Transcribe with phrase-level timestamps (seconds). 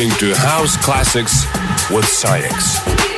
[0.00, 1.44] Listening to House Classics
[1.90, 3.09] with SAIX.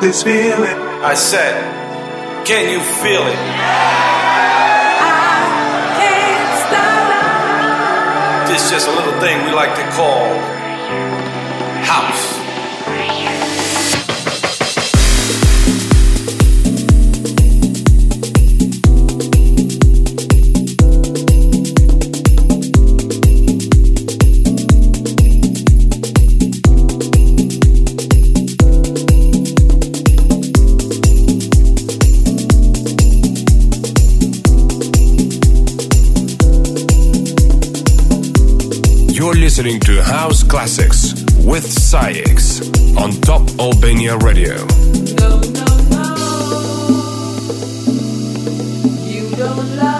[0.00, 0.78] This feeling.
[1.04, 3.36] I said, can you feel it?
[3.36, 5.04] I
[6.00, 6.48] can't
[8.48, 10.38] This is just a little thing we like to call
[11.84, 12.39] house.
[39.60, 41.12] listening to House Classics
[41.44, 42.62] with SAIX
[42.96, 44.56] on Top Albania Radio.
[45.18, 45.66] No, no,
[49.76, 49.99] no.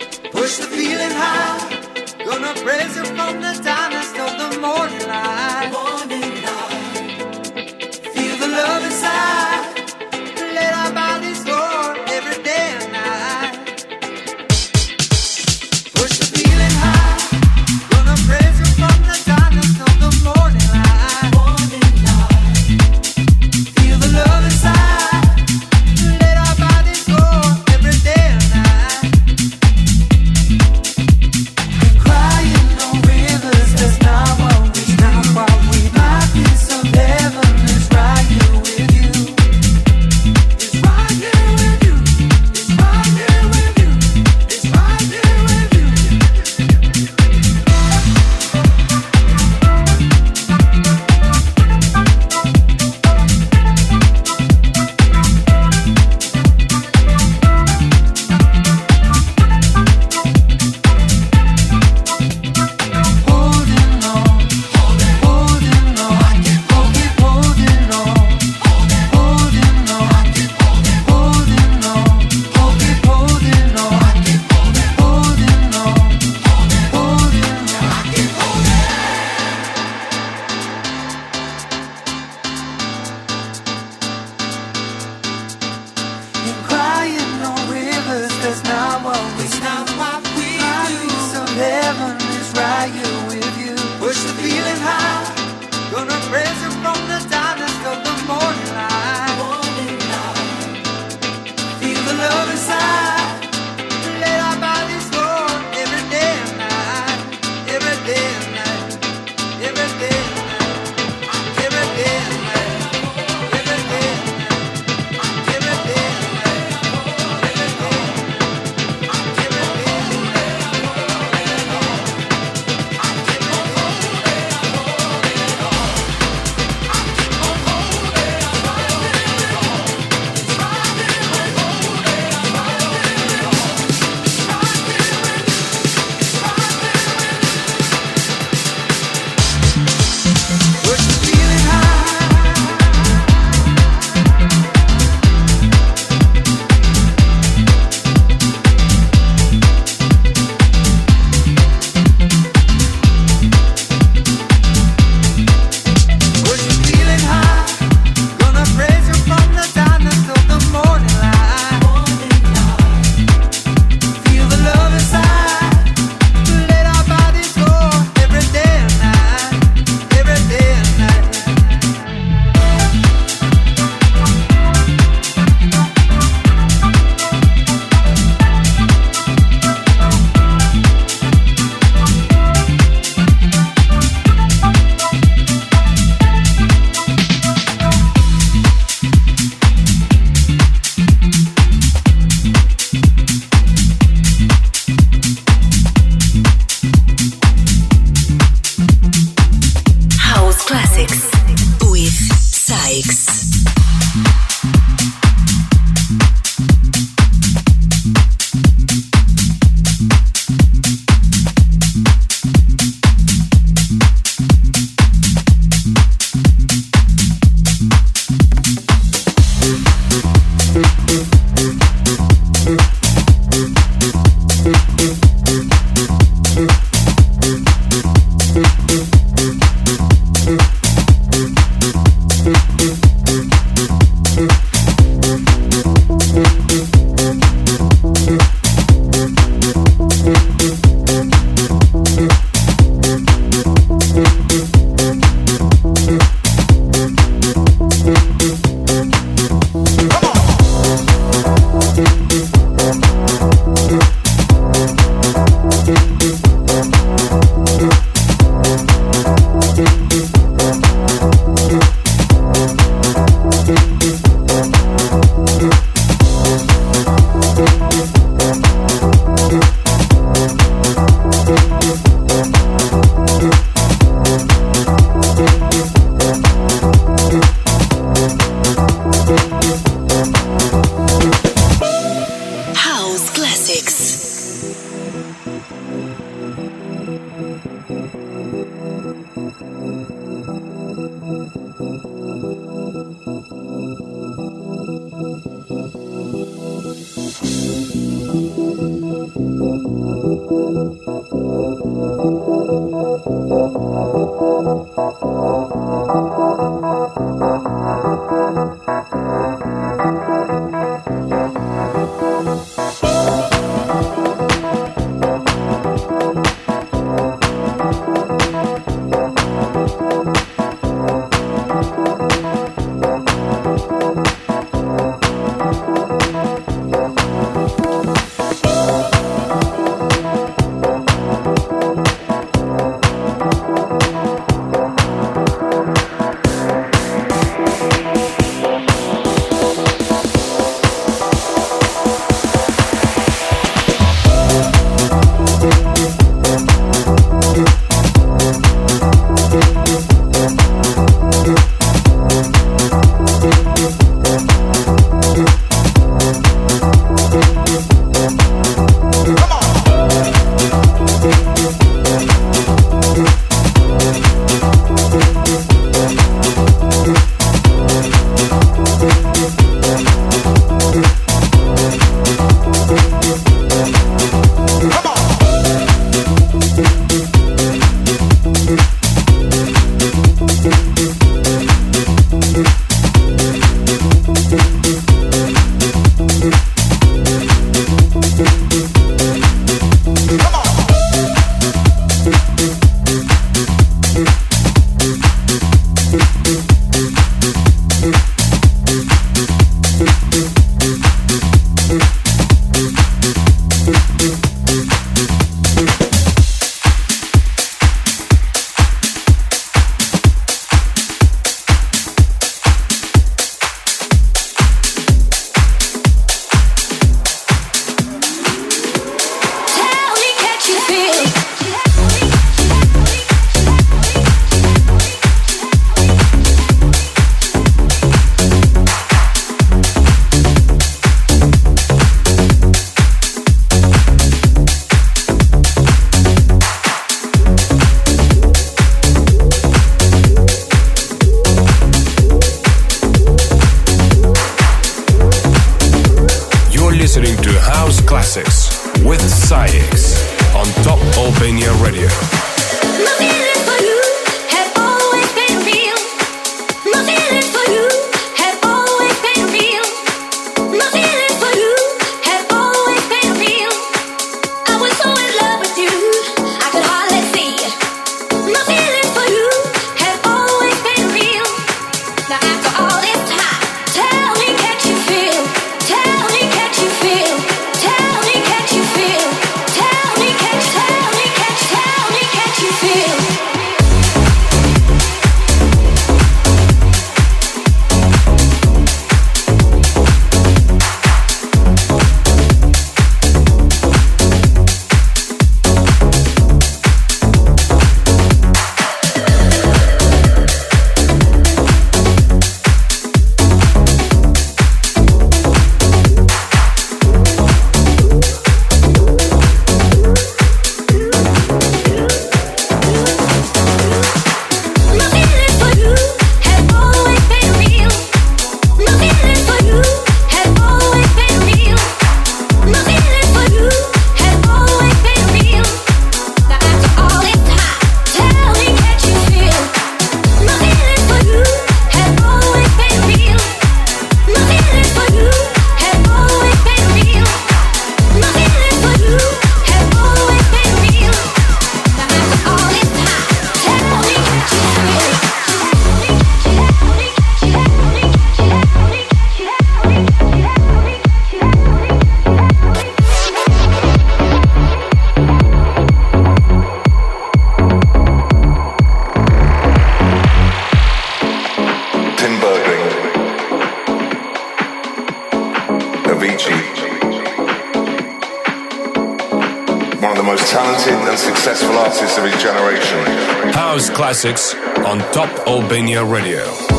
[575.11, 576.70] Top Albania Radio.